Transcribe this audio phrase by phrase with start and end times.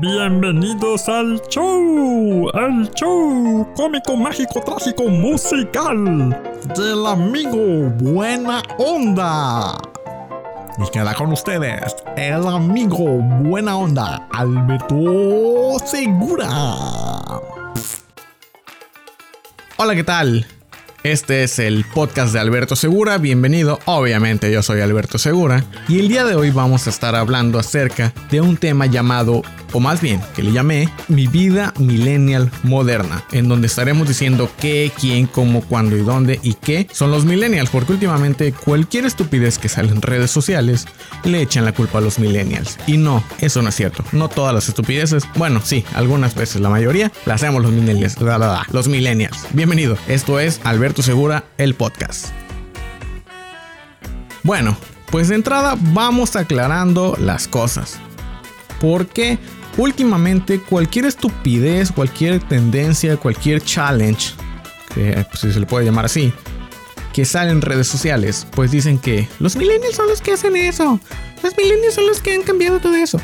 [0.00, 6.40] Bienvenidos al show, el show cómico, mágico, trágico, musical
[6.76, 9.76] del amigo Buena Onda.
[10.78, 16.40] Y queda con ustedes el amigo Buena Onda, Alberto Segura.
[19.78, 20.46] Hola, ¿qué tal?
[21.04, 26.08] Este es el podcast de Alberto Segura, bienvenido, obviamente yo soy Alberto Segura y el
[26.08, 29.42] día de hoy vamos a estar hablando acerca de un tema llamado,
[29.72, 34.92] o más bien que le llamé, mi vida millennial moderna, en donde estaremos diciendo qué,
[34.98, 39.68] quién, cómo, cuándo y dónde y qué son los millennials, porque últimamente cualquier estupidez que
[39.68, 40.86] sale en redes sociales
[41.24, 42.78] le echan la culpa a los millennials.
[42.86, 46.70] Y no, eso no es cierto, no todas las estupideces, bueno, sí, algunas veces, la
[46.70, 48.16] mayoría, las hacemos los millennials,
[48.72, 49.46] los millennials.
[49.52, 52.28] Bienvenido, esto es Alberto Segura, el podcast.
[54.42, 54.76] Bueno,
[55.10, 57.98] pues de entrada vamos aclarando las cosas.
[58.80, 59.38] Porque
[59.78, 64.34] últimamente cualquier estupidez, cualquier tendencia, cualquier challenge,
[64.94, 66.32] que pues, si se le puede llamar así,
[67.14, 71.00] que sale en redes sociales, pues dicen que los millennials son los que hacen eso.
[71.42, 73.20] Los millennials son los que han cambiado todo eso.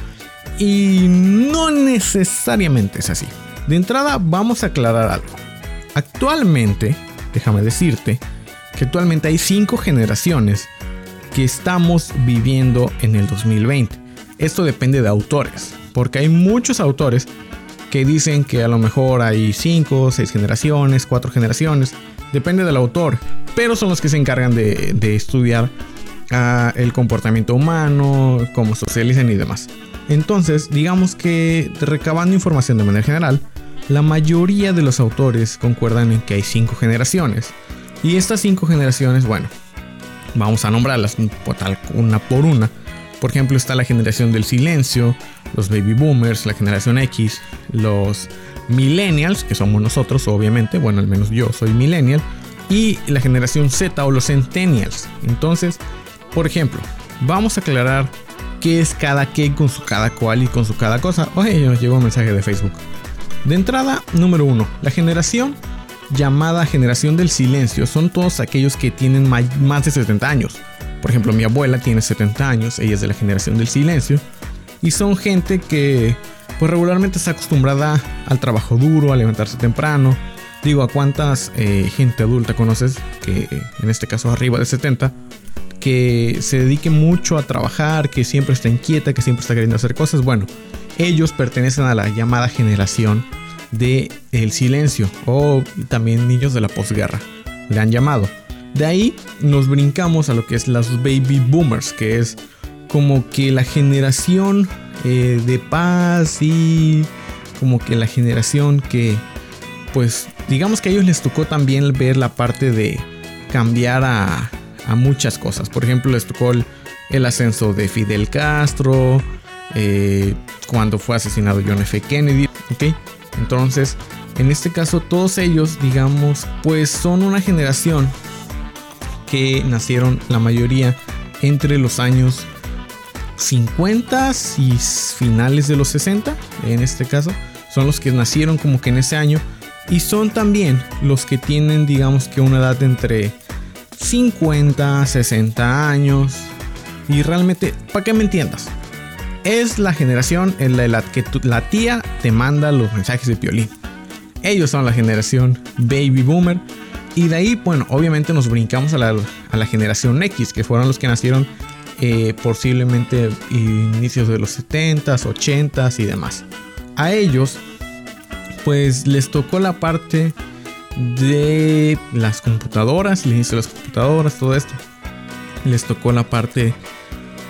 [0.58, 3.26] Y no necesariamente es así.
[3.66, 5.34] De entrada vamos a aclarar algo.
[5.94, 6.96] Actualmente
[7.34, 8.18] déjame decirte
[8.76, 10.68] que actualmente hay cinco generaciones
[11.34, 14.03] que estamos viviendo en el 2020.
[14.44, 17.26] Esto depende de autores, porque hay muchos autores
[17.90, 21.94] que dicen que a lo mejor hay cinco, seis generaciones, cuatro generaciones,
[22.30, 23.16] depende del autor,
[23.56, 25.70] pero son los que se encargan de, estudiar
[26.30, 29.68] ah, el comportamiento humano, cómo socializan y demás.
[30.10, 33.40] Entonces, digamos que recabando información de manera general,
[33.88, 37.48] la mayoría de los autores concuerdan en que hay cinco generaciones.
[38.02, 39.48] Y estas cinco generaciones, bueno,
[40.34, 41.16] vamos a nombrarlas
[41.94, 42.68] una por una.
[43.24, 45.16] Por ejemplo, está la generación del silencio,
[45.56, 47.40] los baby boomers, la generación X,
[47.72, 48.28] los
[48.68, 52.20] millennials, que somos nosotros, obviamente, bueno, al menos yo soy millennial,
[52.68, 55.08] y la generación Z o los centennials.
[55.26, 55.78] Entonces,
[56.34, 56.78] por ejemplo,
[57.22, 58.10] vamos a aclarar
[58.60, 61.26] qué es cada qué con su cada cual y con su cada cosa.
[61.34, 62.72] Oye, nos llegó un mensaje de Facebook.
[63.46, 65.54] De entrada, número uno, la generación
[66.10, 70.60] llamada generación del silencio son todos aquellos que tienen más de 70 años.
[71.04, 74.18] Por ejemplo, mi abuela tiene 70 años, ella es de la generación del silencio,
[74.80, 76.16] y son gente que
[76.58, 80.16] pues regularmente está acostumbrada al trabajo duro, a levantarse temprano.
[80.62, 83.48] Digo, ¿a cuántas eh, gente adulta conoces que
[83.82, 85.12] en este caso arriba de 70
[85.78, 89.94] que se dedique mucho a trabajar, que siempre está inquieta, que siempre está queriendo hacer
[89.94, 90.22] cosas?
[90.22, 90.46] Bueno,
[90.96, 93.26] ellos pertenecen a la llamada generación
[93.72, 97.20] de el silencio o también niños de la posguerra,
[97.68, 98.26] le han llamado.
[98.74, 102.36] De ahí nos brincamos a lo que es las baby boomers, que es
[102.88, 104.68] como que la generación
[105.04, 107.04] eh, de paz y
[107.60, 109.16] como que la generación que
[109.92, 112.98] pues digamos que a ellos les tocó también ver la parte de
[113.52, 114.50] cambiar a,
[114.96, 115.70] muchas cosas.
[115.70, 119.22] Por ejemplo, les tocó el ascenso de Fidel Castro,
[119.74, 120.34] eh,
[120.66, 122.00] cuando fue asesinado John F.
[122.00, 122.48] Kennedy.
[122.70, 122.94] ¿ok?
[123.38, 123.96] Entonces,
[124.38, 128.08] en este caso, todos ellos, digamos, pues son una generación
[129.34, 130.94] que nacieron la mayoría
[131.42, 132.46] entre los años
[133.34, 134.78] 50 y
[135.18, 136.36] finales de los 60,
[136.68, 137.32] en este caso,
[137.74, 139.40] son los que nacieron como que en ese año
[139.88, 143.32] y son también los que tienen, digamos que una edad entre
[144.00, 146.36] 50, 60 años.
[147.08, 148.68] Y realmente, para que me entiendas,
[149.42, 153.68] es la generación en la que la tía te manda los mensajes de violín.
[154.44, 156.60] Ellos son la generación baby boomer.
[157.14, 161.06] Y de ahí, bueno, obviamente nos brincamos a la, generación X, que fueron los que
[161.06, 161.46] nacieron
[162.00, 166.44] eh, posiblemente inicios de los 70s, 80s y demás.
[166.96, 167.58] A ellos,
[168.64, 170.32] pues les tocó la parte
[170.96, 174.74] de las computadoras, el inicio de las computadoras, todo esto.
[175.64, 176.74] Les tocó la parte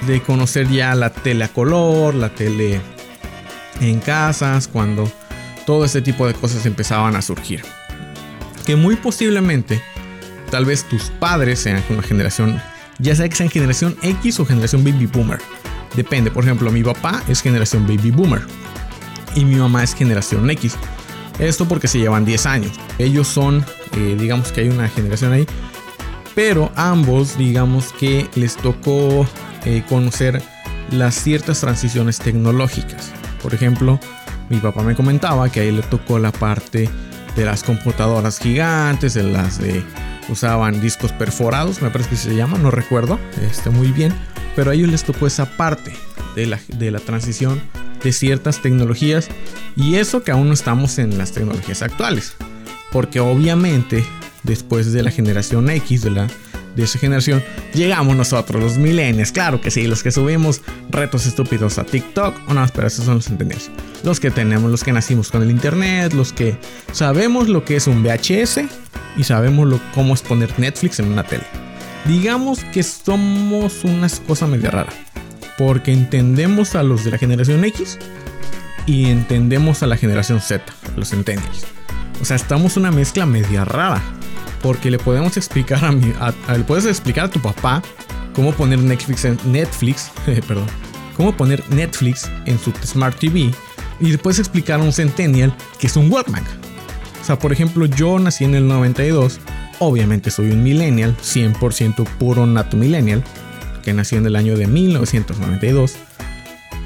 [0.06, 2.80] de conocer ya la tele a color, la tele
[3.80, 5.10] en casas, cuando
[5.66, 7.62] todo ese tipo de cosas empezaban a surgir.
[8.65, 9.83] Que muy posiblemente,
[10.51, 12.61] tal vez tus padres sean una generación,
[12.99, 15.39] ya sea que sean generación X o generación baby boomer.
[15.95, 18.43] Depende, por ejemplo, mi papá es generación baby boomer
[19.34, 20.77] y mi mamá es generación X.
[21.39, 22.72] Esto porque se llevan 10 años.
[22.99, 23.65] Ellos son,
[23.97, 25.47] eh, digamos que hay una generación ahí,
[26.34, 29.27] pero ambos, digamos que les tocó
[29.65, 30.43] eh, conocer
[30.91, 33.13] las ciertas transiciones tecnológicas.
[33.43, 34.01] Por ejemplo,
[34.49, 36.89] mi papá me comentaba que a él le tocó la parte
[37.36, 39.83] de las computadoras gigantes, de las de
[40.28, 44.13] usaban discos perforados, me parece que se llama, no recuerdo este, muy bien,
[44.57, 45.92] pero a ellos les tocó esa parte
[46.34, 47.60] de la, de la transición
[48.03, 49.28] de ciertas tecnologías
[49.77, 52.34] y eso que aún no estamos en las tecnologías actuales.
[52.92, 54.04] Porque obviamente
[54.45, 56.28] después de la generación X, de, la,
[56.74, 57.42] de esa generación,
[57.72, 60.60] llegamos nosotros, los millennials, claro que sí, los que subimos
[60.91, 63.71] retos estúpidos a TikTok, o no, pero esos son los centennials.
[64.03, 66.56] Los que tenemos, los que nacimos con el internet, los que
[66.92, 68.60] sabemos lo que es un VHS
[69.16, 71.44] y sabemos lo, cómo es poner Netflix en una tele.
[72.06, 74.92] Digamos que somos una cosa media rara,
[75.56, 77.98] porque entendemos a los de la generación X
[78.86, 80.65] y entendemos a la generación Z,
[80.97, 81.66] los centennials.
[82.20, 84.03] O sea, estamos una mezcla media rara.
[84.65, 86.15] Porque le podemos explicar a mi.
[86.49, 87.83] le puedes explicar a tu papá
[88.34, 90.11] cómo poner Netflix en Netflix.
[90.49, 90.65] perdón.
[91.19, 93.51] Cómo poner Netflix en su Smart TV.
[94.01, 96.43] Y le puedes explicar a un Centennial que es un Walkman.
[97.21, 99.39] O sea, por ejemplo, yo nací en el 92.
[99.81, 103.22] Obviamente soy un millennial, 100% puro nato millennial,
[103.83, 105.97] que nací en el año de 1992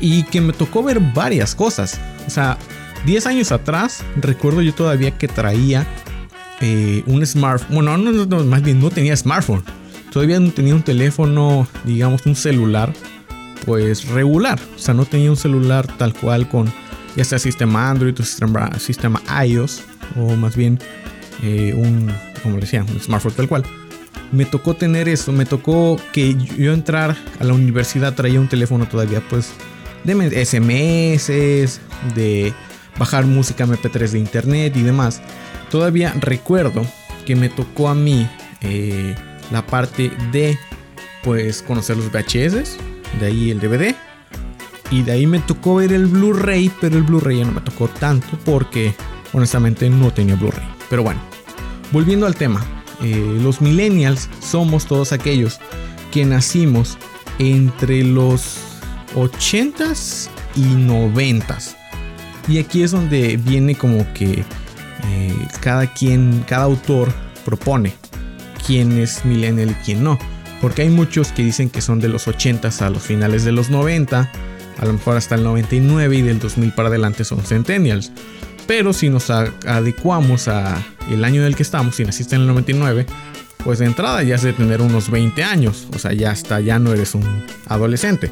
[0.01, 2.01] y que me tocó ver varias cosas.
[2.27, 2.59] O sea,
[3.07, 5.87] 10 años atrás, recuerdo yo todavía que traía
[6.60, 7.75] eh, un smartphone.
[7.75, 9.62] Bueno, no, más bien no tenía smartphone.
[10.12, 12.93] Todavía no tenía un teléfono, digamos, un celular,
[13.66, 14.58] pues regular.
[14.75, 16.72] O sea, no tenía un celular tal cual con
[17.16, 19.82] ya sea sistema Android o sistema, sistema iOS,
[20.16, 20.78] o más bien
[21.43, 22.12] eh, un,
[22.43, 23.64] como decía, un smartphone tal cual.
[24.31, 28.87] Me tocó tener eso, me tocó que yo entrar a la universidad traía un teléfono
[28.87, 29.50] todavía, pues,
[30.05, 31.28] de SMS,
[32.14, 32.52] de
[32.99, 35.20] bajar música MP3 de internet y demás.
[35.70, 36.85] Todavía recuerdo
[37.26, 38.29] que me tocó a mí
[38.61, 39.15] eh,
[39.50, 40.59] la parte de
[41.23, 42.76] pues conocer los VHS,
[43.20, 43.94] de ahí el DVD.
[44.91, 47.88] Y de ahí me tocó ver el Blu-ray, pero el Blu-ray ya no me tocó
[47.88, 48.94] tanto porque
[49.35, 50.67] honestamente no tenía Blu-ray.
[50.88, 51.20] Pero bueno,
[51.93, 52.65] volviendo al tema,
[53.03, 55.61] eh, los millennials somos todos aquellos
[56.11, 56.97] que nacimos
[57.38, 58.59] entre los
[59.15, 61.76] 80s y 90s.
[62.49, 64.44] Y aquí es donde viene como que
[65.08, 67.12] eh, cada quien, cada autor
[67.44, 67.94] propone
[68.66, 70.19] quién es millennial y quién no.
[70.60, 73.70] Porque hay muchos que dicen que son de los 80 a los finales de los
[73.70, 74.31] 90,
[74.78, 78.12] a lo mejor hasta el 99 y del 2000 para adelante son centennials.
[78.66, 83.06] Pero si nos adecuamos a el año del que estamos, si naciste en el 99,
[83.64, 86.78] pues de entrada ya has de tener unos 20 años, o sea, ya hasta ya
[86.78, 87.25] no eres un
[87.66, 88.31] adolescente.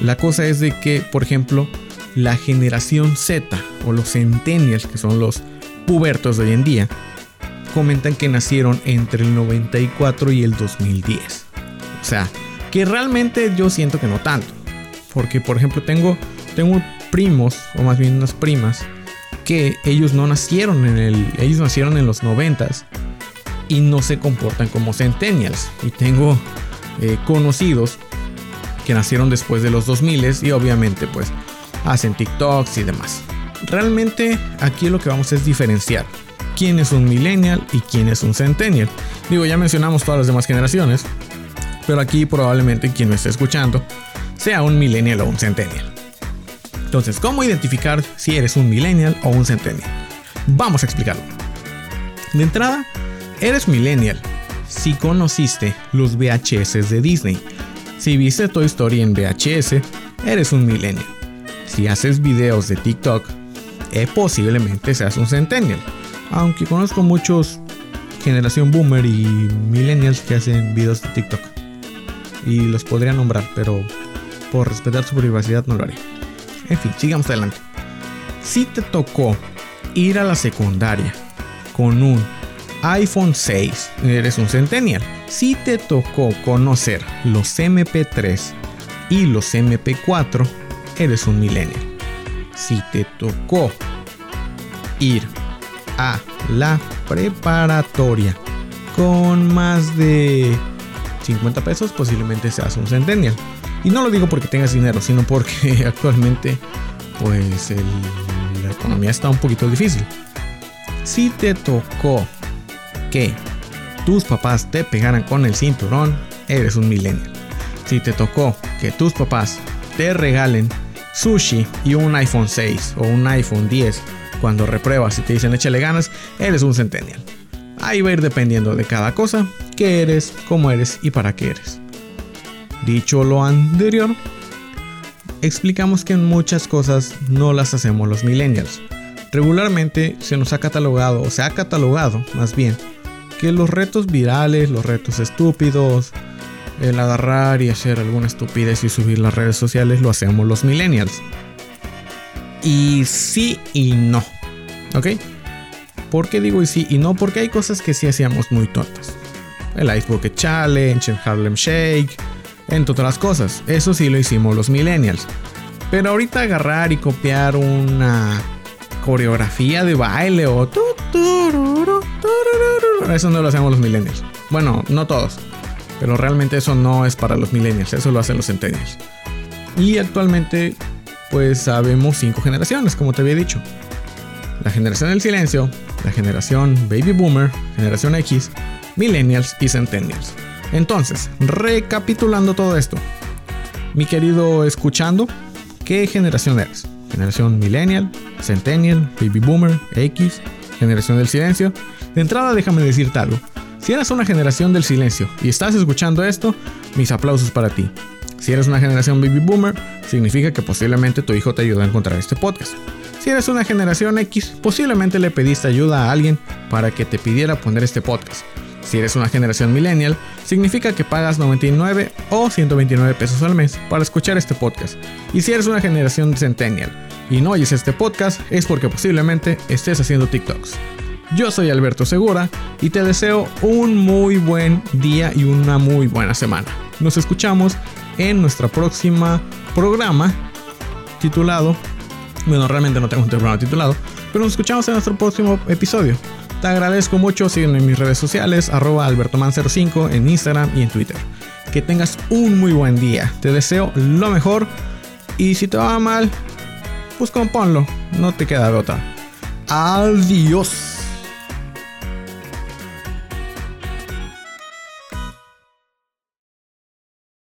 [0.00, 1.68] La cosa es de que, por ejemplo,
[2.14, 3.46] la generación Z
[3.86, 5.42] o los centennials, que son los
[5.88, 6.88] pubertos de hoy en día,
[7.72, 11.46] comentan que nacieron entre el 94 y el 2010.
[12.02, 12.28] O sea,
[12.70, 14.46] que realmente yo siento que no tanto.
[15.14, 16.16] Porque, por ejemplo, tengo,
[16.54, 18.84] tengo primos, o más bien unas primas,
[19.46, 21.26] que ellos no nacieron en el.
[21.38, 22.68] Ellos nacieron en los 90
[23.68, 25.70] y no se comportan como centennials.
[25.82, 26.38] Y tengo
[27.00, 27.98] eh, conocidos
[28.86, 31.28] que nacieron después de los 2000 y obviamente, pues,
[31.86, 33.22] hacen TikToks y demás.
[33.66, 36.06] Realmente aquí lo que vamos es diferenciar
[36.56, 38.88] quién es un millennial y quién es un centennial.
[39.30, 41.04] Digo, ya mencionamos todas las demás generaciones,
[41.86, 43.82] pero aquí probablemente quien me esté escuchando
[44.36, 45.92] sea un millennial o un centennial.
[46.84, 49.88] Entonces, ¿cómo identificar si eres un millennial o un centennial?
[50.46, 51.22] Vamos a explicarlo.
[52.32, 52.84] De entrada,
[53.40, 54.20] eres millennial
[54.68, 57.38] si conociste los VHS de Disney.
[57.98, 59.76] Si viste Toy Story en VHS,
[60.24, 61.06] eres un millennial.
[61.66, 63.37] Si haces videos de TikTok,
[63.92, 65.80] eh, posiblemente seas un centennial.
[66.30, 67.60] Aunque conozco muchos
[68.22, 69.24] generación boomer y
[69.70, 71.40] millennials que hacen videos de TikTok.
[72.46, 73.82] Y los podría nombrar, pero
[74.52, 75.94] por respetar su privacidad no lo haré.
[76.68, 77.56] En fin, sigamos adelante.
[78.42, 79.36] Si te tocó
[79.94, 81.12] ir a la secundaria
[81.72, 82.22] con un
[82.82, 85.02] iPhone 6, eres un centennial.
[85.26, 88.40] Si te tocó conocer los MP3
[89.10, 90.46] y los MP4,
[90.98, 91.80] eres un millennial.
[92.54, 93.70] Si te tocó
[95.00, 95.22] ir
[95.98, 96.18] a
[96.50, 96.78] la
[97.08, 98.36] preparatoria
[98.96, 100.56] con más de
[101.22, 103.34] 50 pesos, posiblemente seas un centennial.
[103.84, 106.58] Y no lo digo porque tengas dinero, sino porque actualmente
[107.20, 107.70] pues
[108.62, 110.04] la economía está un poquito difícil.
[111.04, 112.26] Si te tocó
[113.10, 113.34] que
[114.04, 116.16] tus papás te pegaran con el cinturón,
[116.48, 117.32] eres un millennial.
[117.86, 119.58] Si te tocó que tus papás
[119.96, 120.68] te regalen
[121.14, 124.00] sushi y un iPhone 6 o un iPhone 10
[124.40, 127.20] cuando repruebas y te dicen échale ganas, eres un centennial.
[127.80, 131.50] Ahí va a ir dependiendo de cada cosa, qué eres, cómo eres y para qué
[131.50, 131.80] eres.
[132.84, 134.10] Dicho lo anterior,
[135.42, 138.80] explicamos que muchas cosas no las hacemos los millennials.
[139.30, 142.76] Regularmente se nos ha catalogado, o se ha catalogado más bien,
[143.38, 146.12] que los retos virales, los retos estúpidos,
[146.80, 151.20] el agarrar y hacer alguna estupidez y subir las redes sociales lo hacemos los millennials.
[152.62, 154.24] Y sí y no.
[154.94, 155.08] ¿Ok?
[156.10, 157.14] ¿Por qué digo y sí y no?
[157.14, 159.14] Porque hay cosas que sí hacíamos muy tontas.
[159.76, 162.16] El Ice Bucket Challenge, el Harlem Shake,
[162.68, 163.62] entre otras cosas.
[163.66, 165.26] Eso sí lo hicimos los millennials.
[165.90, 168.40] Pero ahorita agarrar y copiar una
[169.04, 170.70] coreografía de baile o...
[173.12, 174.22] Eso no lo hacemos los millennials.
[174.50, 175.38] Bueno, no todos.
[176.00, 177.92] Pero realmente eso no es para los millennials.
[177.92, 178.98] Eso lo hacen los centennials.
[179.76, 180.76] Y actualmente
[181.30, 183.60] pues sabemos cinco generaciones, como te había dicho.
[184.64, 185.70] La generación del silencio,
[186.04, 188.50] la generación baby boomer, generación X,
[188.96, 190.32] millennials y centennials.
[190.72, 192.96] Entonces, recapitulando todo esto,
[193.94, 195.26] mi querido escuchando,
[195.84, 196.86] ¿qué generación eres?
[197.10, 200.40] Generación millennial, centennial, baby boomer, X,
[200.78, 201.72] generación del silencio.
[202.14, 203.38] De entrada déjame decirte algo.
[203.78, 206.54] Si eres una generación del silencio y estás escuchando esto,
[206.96, 207.88] mis aplausos para ti.
[208.38, 209.74] Si eres una generación baby boomer,
[210.06, 212.72] significa que posiblemente tu hijo te ayudó a encontrar este podcast.
[213.20, 216.38] Si eres una generación X, posiblemente le pediste ayuda a alguien
[216.70, 218.44] para que te pidiera poner este podcast.
[218.82, 220.16] Si eres una generación millennial,
[220.46, 224.96] significa que pagas 99 o 129 pesos al mes para escuchar este podcast.
[225.34, 226.90] Y si eres una generación centennial
[227.28, 230.76] y no oyes este podcast, es porque posiblemente estés haciendo TikToks.
[231.36, 232.48] Yo soy Alberto Segura
[232.80, 236.68] y te deseo un muy buen día y una muy buena semana.
[237.00, 237.76] Nos escuchamos
[238.18, 239.40] en nuestra próxima
[239.74, 240.34] programa
[241.20, 241.76] titulado,
[242.46, 243.96] bueno, realmente no tengo un programa titulado,
[244.32, 246.16] pero nos escuchamos en nuestro próximo episodio.
[246.60, 251.16] Te agradezco mucho, sígueme en mis redes sociales, arroba albertoman05 en Instagram y en Twitter.
[251.72, 253.32] Que tengas un muy buen día.
[253.40, 254.66] Te deseo lo mejor.
[255.36, 256.28] Y si te va mal,
[257.18, 257.86] pues componlo.
[258.18, 258.98] No te queda gota.
[259.68, 260.97] Adiós.